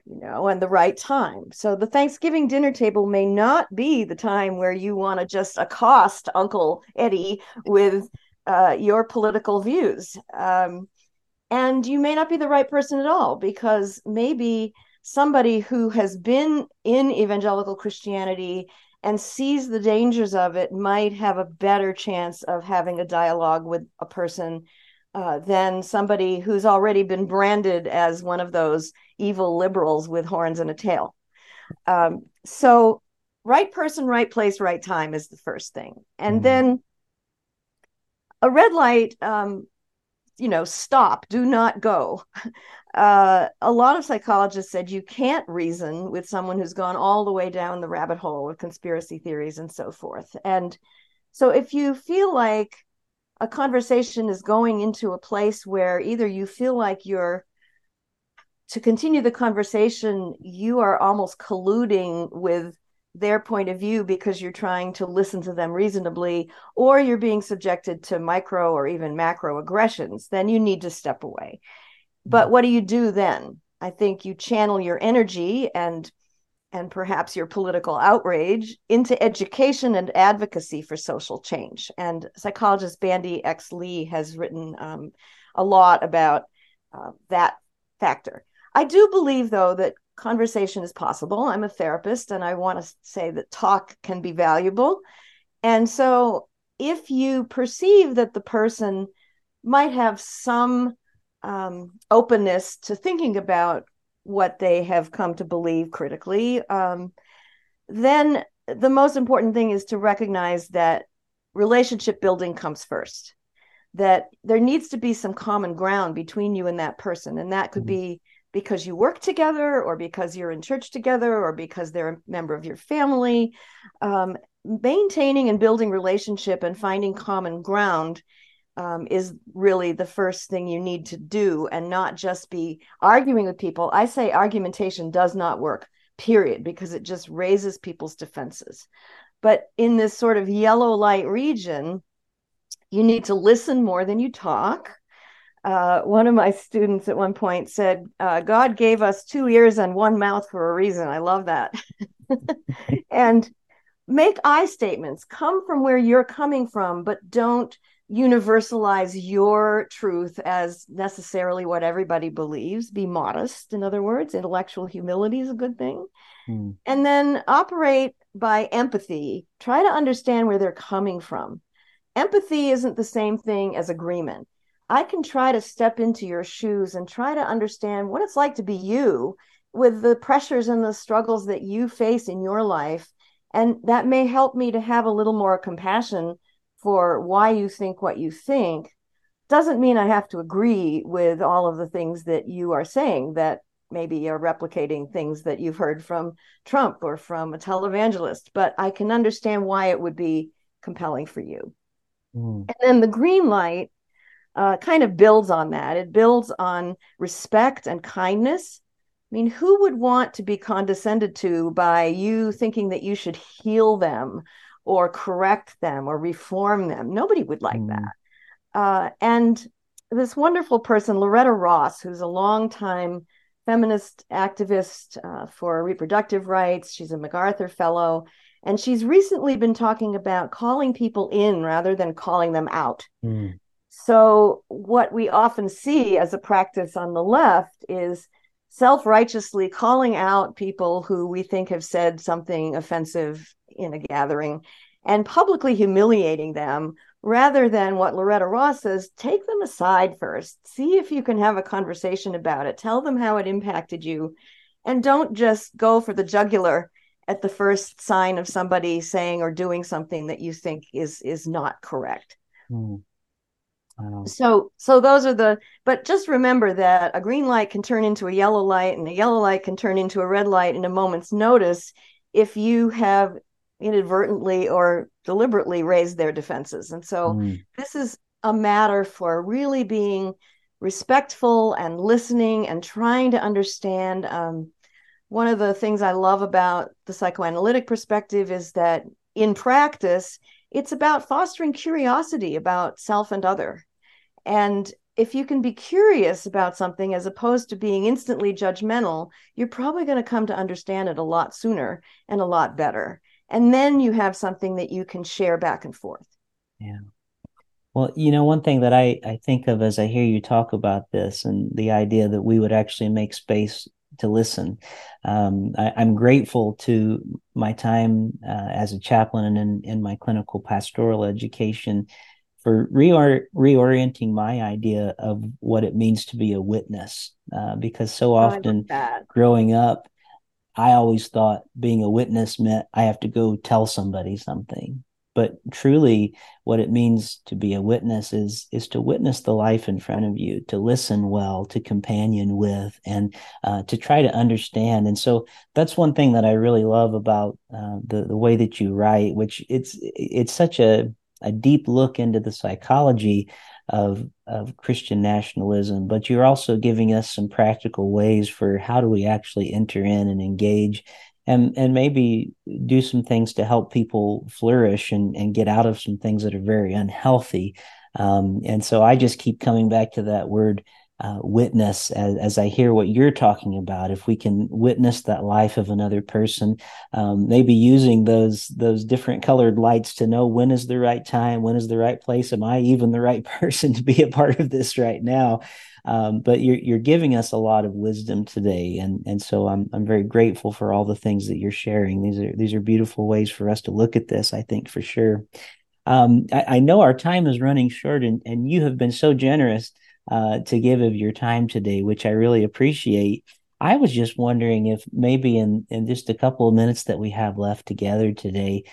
[0.06, 1.52] You know, and the right time.
[1.52, 5.58] So the Thanksgiving dinner table may not be the time where you want to just
[5.58, 8.08] accost Uncle Eddie with
[8.46, 10.16] uh, your political views.
[10.34, 10.88] Um,
[11.50, 14.72] and you may not be the right person at all because maybe
[15.02, 18.66] somebody who has been in evangelical Christianity
[19.02, 23.64] and sees the dangers of it might have a better chance of having a dialogue
[23.64, 24.64] with a person
[25.14, 30.60] uh, than somebody who's already been branded as one of those evil liberals with horns
[30.60, 31.14] and a tail.
[31.86, 33.02] Um, so,
[33.44, 35.94] right person, right place, right time is the first thing.
[36.18, 36.42] And mm.
[36.42, 36.82] then
[38.42, 39.66] a red light, um,
[40.38, 42.24] you know, stop, do not go.
[42.94, 47.32] Uh, a lot of psychologists said you can't reason with someone who's gone all the
[47.32, 50.34] way down the rabbit hole of conspiracy theories and so forth.
[50.44, 50.76] And
[51.32, 52.76] so, if you feel like
[53.40, 57.44] a conversation is going into a place where either you feel like you're
[58.70, 62.76] to continue the conversation, you are almost colluding with
[63.14, 67.42] their point of view because you're trying to listen to them reasonably, or you're being
[67.42, 71.60] subjected to micro or even macro aggressions, then you need to step away.
[72.30, 73.60] But what do you do then?
[73.80, 76.10] I think you channel your energy and
[76.70, 81.90] and perhaps your political outrage into education and advocacy for social change.
[81.96, 83.72] And psychologist Bandy X.
[83.72, 85.12] Lee has written um,
[85.54, 86.42] a lot about
[86.92, 87.54] uh, that
[88.00, 88.44] factor.
[88.74, 91.44] I do believe, though, that conversation is possible.
[91.44, 95.00] I'm a therapist, and I want to say that talk can be valuable.
[95.62, 99.06] And so, if you perceive that the person
[99.64, 100.94] might have some
[101.42, 103.84] um, openness to thinking about
[104.24, 107.12] what they have come to believe critically, um,
[107.88, 111.04] then the most important thing is to recognize that
[111.54, 113.34] relationship building comes first.
[113.94, 117.38] That there needs to be some common ground between you and that person.
[117.38, 118.18] And that could mm-hmm.
[118.18, 118.20] be
[118.52, 122.54] because you work together, or because you're in church together, or because they're a member
[122.54, 123.52] of your family.
[124.00, 128.22] Um, maintaining and building relationship and finding common ground
[128.78, 133.44] um, is really the first thing you need to do and not just be arguing
[133.44, 133.90] with people.
[133.92, 138.86] I say argumentation does not work, period, because it just raises people's defenses.
[139.42, 142.04] But in this sort of yellow light region,
[142.92, 144.92] you need to listen more than you talk.
[145.64, 149.78] Uh, one of my students at one point said, uh, God gave us two ears
[149.78, 151.08] and one mouth for a reason.
[151.08, 151.74] I love that.
[153.10, 153.50] and
[154.06, 157.76] make I statements, come from where you're coming from, but don't
[158.10, 162.90] universalize your truth as necessarily what everybody believes.
[162.90, 166.06] Be modest, in other words, intellectual humility is a good thing.
[166.48, 166.76] Mm.
[166.86, 169.46] And then operate by empathy.
[169.60, 171.60] Try to understand where they're coming from.
[172.16, 174.48] Empathy isn't the same thing as agreement.
[174.88, 178.54] I can try to step into your shoes and try to understand what it's like
[178.54, 179.36] to be you
[179.74, 183.06] with the pressures and the struggles that you face in your life.
[183.52, 186.36] And that may help me to have a little more compassion
[186.82, 188.94] for why you think what you think
[189.48, 193.34] doesn't mean I have to agree with all of the things that you are saying
[193.34, 193.60] that
[193.90, 196.32] maybe are replicating things that you've heard from
[196.64, 200.50] Trump or from a televangelist, but I can understand why it would be
[200.82, 201.72] compelling for you.
[202.36, 202.66] Mm.
[202.68, 203.90] And then the green light
[204.54, 205.96] uh, kind of builds on that.
[205.96, 208.80] It builds on respect and kindness.
[209.30, 213.36] I mean, who would want to be condescended to by you thinking that you should
[213.36, 214.42] heal them
[214.88, 217.12] or correct them or reform them.
[217.12, 217.88] Nobody would like mm.
[217.88, 218.12] that.
[218.74, 219.68] Uh, and
[220.10, 223.26] this wonderful person, Loretta Ross, who's a longtime
[223.66, 228.24] feminist activist uh, for reproductive rights, she's a MacArthur Fellow,
[228.62, 233.04] and she's recently been talking about calling people in rather than calling them out.
[233.22, 233.58] Mm.
[233.90, 238.26] So, what we often see as a practice on the left is
[238.70, 244.64] self righteously calling out people who we think have said something offensive in a gathering
[245.04, 250.96] and publicly humiliating them rather than what Loretta Ross says take them aside first, see
[250.96, 254.34] if you can have a conversation about it, tell them how it impacted you,
[254.84, 256.90] and don't just go for the jugular
[257.26, 261.46] at the first sign of somebody saying or doing something that you think is is
[261.46, 262.36] not correct.
[262.70, 263.02] Mm.
[264.26, 268.28] So so those are the but just remember that a green light can turn into
[268.28, 270.88] a yellow light and a yellow light can turn into a red light in a
[270.88, 271.92] moment's notice
[272.32, 273.36] if you have
[273.80, 276.90] inadvertently or deliberately raise their defenses.
[276.90, 277.62] And so mm.
[277.76, 280.34] this is a matter for really being
[280.80, 284.26] respectful and listening and trying to understand.
[284.26, 284.72] Um,
[285.28, 289.04] one of the things I love about the psychoanalytic perspective is that
[289.34, 290.38] in practice,
[290.70, 293.84] it's about fostering curiosity about self and other.
[294.44, 299.66] And if you can be curious about something as opposed to being instantly judgmental, you're
[299.66, 303.72] probably going to come to understand it a lot sooner and a lot better and
[303.72, 306.26] then you have something that you can share back and forth
[306.80, 306.98] yeah
[307.94, 310.72] well you know one thing that i i think of as i hear you talk
[310.72, 313.88] about this and the idea that we would actually make space
[314.18, 314.78] to listen.
[315.24, 317.20] Um, I, am grateful to
[317.54, 322.06] my time uh, as a chaplain and in, in my clinical pastoral education
[322.62, 327.32] for reor- reorienting my idea of what it means to be a witness.
[327.54, 328.86] Uh, because so oh, often
[329.28, 330.08] growing up,
[330.78, 335.02] I always thought being a witness meant I have to go tell somebody something.
[335.34, 339.88] But truly what it means to be a witness is is to witness the life
[339.88, 344.34] in front of you to listen well to companion with and uh, to try to
[344.34, 345.06] understand.
[345.08, 348.80] And so that's one thing that i really love about uh, the the way that
[348.80, 353.48] you write which it's it's such a a deep look into the psychology
[353.88, 359.08] of of Christian nationalism, but you're also giving us some practical ways for how do
[359.08, 361.04] we actually enter in and engage
[361.46, 362.52] and and maybe
[362.86, 366.54] do some things to help people flourish and and get out of some things that
[366.54, 367.74] are very unhealthy.
[368.14, 370.82] Um, and so i just keep coming back to that word
[371.20, 374.12] uh, witness as, as, I hear what you're talking about.
[374.12, 376.76] If we can witness that life of another person,
[377.12, 381.62] um, maybe using those those different colored lights to know when is the right time,
[381.62, 384.60] when is the right place, am I even the right person to be a part
[384.60, 385.60] of this right now?
[386.04, 389.90] Um, but you're you're giving us a lot of wisdom today, and and so I'm
[389.92, 392.22] I'm very grateful for all the things that you're sharing.
[392.22, 394.54] These are these are beautiful ways for us to look at this.
[394.54, 395.44] I think for sure.
[396.06, 399.34] Um, I, I know our time is running short, and and you have been so
[399.34, 399.90] generous
[400.30, 403.44] uh, to give of your time today, which I really appreciate.
[403.80, 407.30] I was just wondering if maybe in, in just a couple of minutes that we
[407.30, 408.84] have left together today,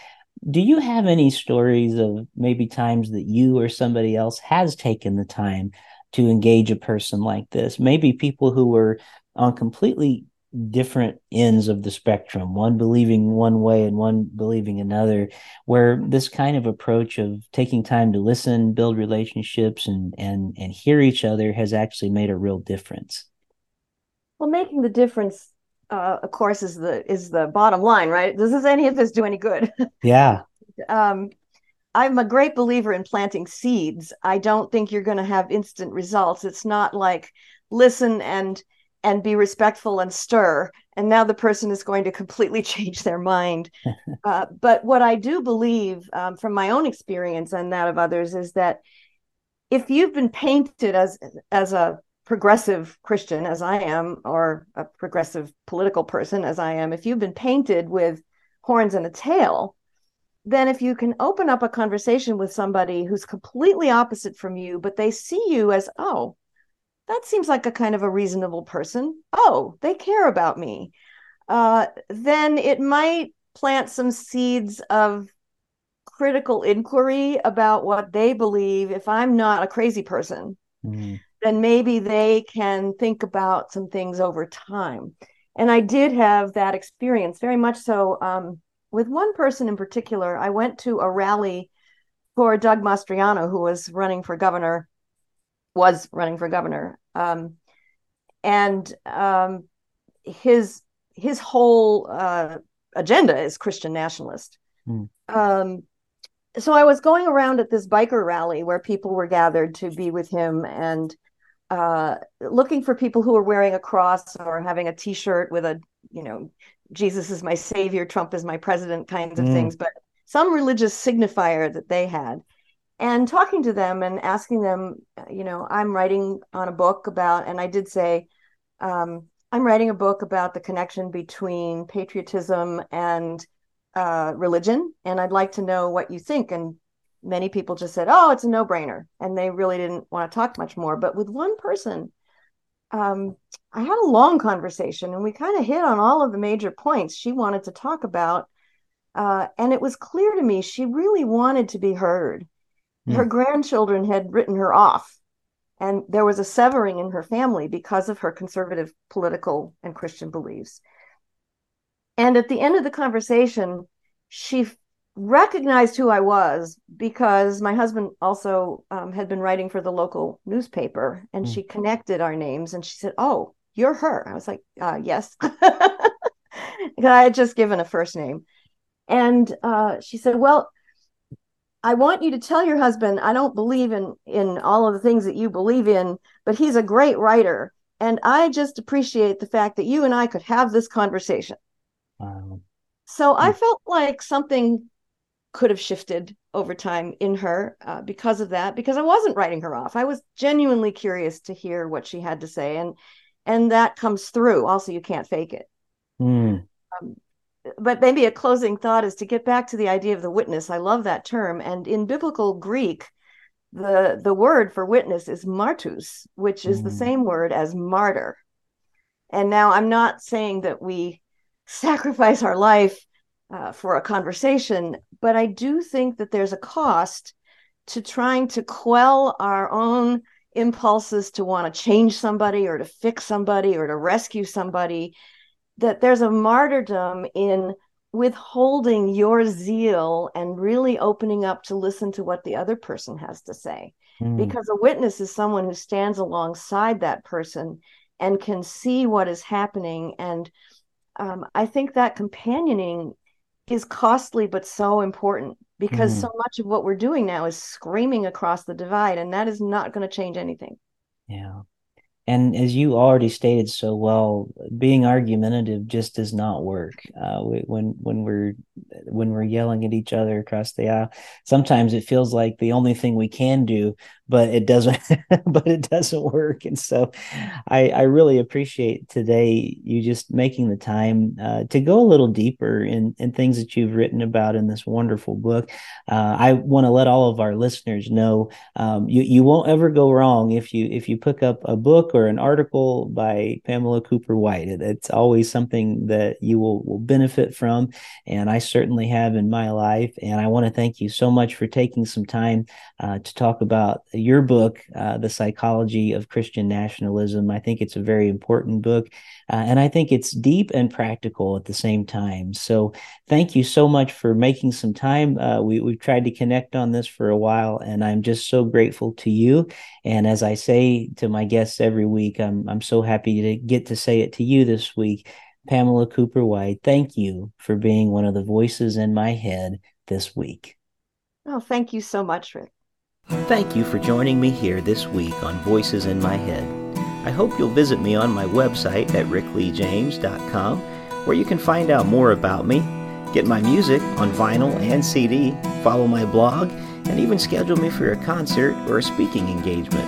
[0.49, 5.15] do you have any stories of maybe times that you or somebody else has taken
[5.15, 5.71] the time
[6.13, 7.79] to engage a person like this?
[7.79, 8.99] Maybe people who were
[9.35, 10.25] on completely
[10.69, 15.29] different ends of the spectrum, one believing one way and one believing another,
[15.65, 20.71] where this kind of approach of taking time to listen, build relationships and and and
[20.71, 23.25] hear each other has actually made a real difference.
[24.39, 25.49] Well, making the difference
[25.89, 28.35] uh, of course is the is the bottom line, right?
[28.35, 29.71] Does this any of this do any good?
[30.03, 30.41] Yeah.
[30.89, 31.29] um
[31.93, 34.11] I'm a great believer in planting seeds.
[34.21, 36.43] I don't think you're going to have instant results.
[36.43, 37.31] It's not like
[37.71, 38.61] listen and
[39.05, 43.19] and be respectful and stir and now the person is going to completely change their
[43.19, 43.69] mind.
[44.23, 48.33] Uh, but what i do believe um, from my own experience and that of others
[48.33, 48.79] is that
[49.69, 51.19] if you've been painted as
[51.51, 56.91] as a progressive christian as i am or a progressive political person as i am
[56.91, 58.19] if you've been painted with
[58.61, 59.75] horns and a tail
[60.43, 64.79] then if you can open up a conversation with somebody who's completely opposite from you
[64.79, 66.35] but they see you as oh
[67.07, 69.21] that seems like a kind of a reasonable person.
[69.33, 70.91] Oh, they care about me.
[71.47, 75.27] Uh, then it might plant some seeds of
[76.05, 78.91] critical inquiry about what they believe.
[78.91, 81.19] If I'm not a crazy person, mm.
[81.41, 85.15] then maybe they can think about some things over time.
[85.55, 88.17] And I did have that experience very much so.
[88.21, 88.59] Um,
[88.91, 91.69] with one person in particular, I went to a rally
[92.35, 94.87] for Doug Mastriano, who was running for governor
[95.75, 96.97] was running for governor.
[97.13, 97.55] Um,
[98.43, 99.65] and um,
[100.23, 100.81] his
[101.15, 102.57] his whole uh,
[102.95, 104.57] agenda is Christian nationalist.
[104.87, 105.09] Mm.
[105.29, 105.83] Um,
[106.57, 110.11] so I was going around at this biker rally where people were gathered to be
[110.11, 111.13] with him and
[111.69, 115.79] uh, looking for people who were wearing a cross or having a T-shirt with a
[116.11, 116.51] you know
[116.93, 119.53] Jesus is my savior, Trump is my president kinds of mm.
[119.53, 119.89] things, but
[120.25, 122.41] some religious signifier that they had
[122.99, 124.95] and talking to them and asking them
[125.29, 128.27] you know i'm writing on a book about and i did say
[128.79, 133.45] um, i'm writing a book about the connection between patriotism and
[133.95, 136.51] uh, religion and i'd like to know what you think.
[136.51, 136.75] And
[137.23, 140.57] many people just said oh it's a no-brainer and they really didn't want to talk
[140.57, 140.95] much more.
[140.95, 142.11] But with one person
[142.91, 143.35] um,
[143.73, 146.71] i had a long conversation and we kind of hit on all of the major
[146.71, 148.47] points she wanted to talk about
[149.15, 152.45] uh, and it was clear to me she really wanted to be heard
[153.13, 153.29] her hmm.
[153.29, 155.17] grandchildren had written her off
[155.79, 160.31] and there was a severing in her family because of her conservative political and christian
[160.31, 160.81] beliefs
[162.17, 163.87] and at the end of the conversation
[164.29, 164.65] she
[165.15, 170.39] recognized who i was because my husband also um, had been writing for the local
[170.45, 171.53] newspaper and mm.
[171.53, 175.35] she connected our names and she said oh you're her i was like uh, yes
[175.41, 175.99] i
[176.97, 178.45] had just given a first name
[179.07, 180.69] and uh, she said well
[181.85, 184.99] I want you to tell your husband I don't believe in in all of the
[184.99, 189.45] things that you believe in, but he's a great writer, and I just appreciate the
[189.45, 191.57] fact that you and I could have this conversation.
[192.17, 192.61] Wow.
[193.05, 194.89] So I felt like something
[195.53, 199.61] could have shifted over time in her uh, because of that, because I wasn't writing
[199.61, 199.95] her off.
[199.95, 202.95] I was genuinely curious to hear what she had to say, and
[203.45, 204.65] and that comes through.
[204.65, 205.69] Also, you can't fake it.
[206.19, 206.65] Mm.
[206.99, 207.15] Um,
[207.77, 210.69] but maybe a closing thought is to get back to the idea of the witness.
[210.69, 211.61] I love that term.
[211.61, 213.05] And in biblical Greek,
[213.73, 216.85] the the word for witness is martus, which is mm.
[216.85, 218.37] the same word as martyr.
[219.31, 221.21] And now I'm not saying that we
[221.65, 223.05] sacrifice our life
[223.53, 227.33] uh, for a conversation, but I do think that there's a cost
[227.87, 230.21] to trying to quell our own
[230.53, 235.15] impulses to want to change somebody or to fix somebody or to rescue somebody
[235.77, 237.73] that there's a martyrdom in
[238.15, 243.41] withholding your zeal and really opening up to listen to what the other person has
[243.41, 244.37] to say mm.
[244.37, 247.79] because a witness is someone who stands alongside that person
[248.19, 250.49] and can see what is happening and
[251.17, 253.11] um, i think that companioning
[253.67, 256.21] is costly but so important because mm.
[256.21, 259.59] so much of what we're doing now is screaming across the divide and that is
[259.59, 260.77] not going to change anything
[261.27, 261.61] yeah
[262.27, 264.47] and as you already stated so well
[264.77, 266.95] being argumentative just does not work.
[267.19, 268.55] Uh, when when we're
[269.05, 271.11] when we're yelling at each other across the aisle
[271.43, 273.95] sometimes it feels like the only thing we can do
[274.27, 274.99] but it doesn't
[275.45, 276.65] but it doesn't work.
[276.65, 277.11] And so
[277.67, 282.27] i i really appreciate today you just making the time uh, to go a little
[282.27, 285.69] deeper in in things that you've written about in this wonderful book.
[286.07, 289.89] Uh, i want to let all of our listeners know um, you you won't ever
[289.89, 294.01] go wrong if you if you pick up a book or an article by pamela
[294.01, 294.67] cooper white.
[294.67, 297.89] It, it's always something that you will will benefit from
[298.25, 300.13] and i certainly have in my life.
[300.21, 302.65] And i want to thank you so much for taking some time
[302.99, 307.51] uh, to talk about your book, uh, The Psychology of Christian Nationalism.
[307.51, 309.07] I think it's a very important book,
[309.51, 312.53] uh, and I think it's deep and practical at the same time.
[312.53, 312.93] So,
[313.27, 315.37] thank you so much for making some time.
[315.37, 318.63] Uh, we, we've tried to connect on this for a while, and I'm just so
[318.63, 319.67] grateful to you.
[320.03, 323.87] And as I say to my guests every week, I'm, I'm so happy to get
[323.87, 325.29] to say it to you this week.
[325.67, 330.35] Pamela Cooper White, thank you for being one of the voices in my head this
[330.35, 330.77] week.
[331.45, 332.74] Oh, thank you so much, Rick.
[333.27, 336.63] Thank you for joining me here this week on Voices in My Head.
[337.25, 340.79] I hope you'll visit me on my website at rickleejames.com
[341.25, 342.83] where you can find out more about me,
[343.33, 346.69] get my music on vinyl and CD, follow my blog,
[347.07, 350.05] and even schedule me for a concert or a speaking engagement.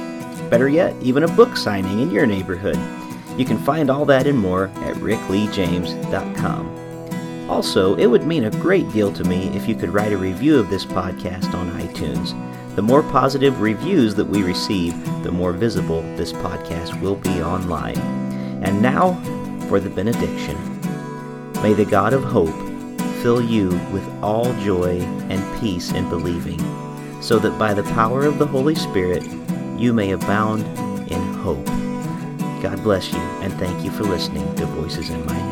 [0.52, 2.78] Better yet, even a book signing in your neighborhood.
[3.36, 7.50] You can find all that and more at rickleejames.com.
[7.50, 10.60] Also, it would mean a great deal to me if you could write a review
[10.60, 12.36] of this podcast on iTunes.
[12.78, 17.98] The more positive reviews that we receive, the more visible this podcast will be online.
[18.64, 19.16] And now
[19.68, 20.56] for the benediction.
[21.64, 22.54] May the God of hope
[23.24, 25.00] fill you with all joy
[25.32, 26.60] and peace in believing,
[27.20, 29.24] so that by the power of the Holy Spirit
[29.76, 30.62] you may abound
[31.12, 31.66] in hope.
[32.62, 35.47] God bless you, and thank you for listening to Voices in My Head.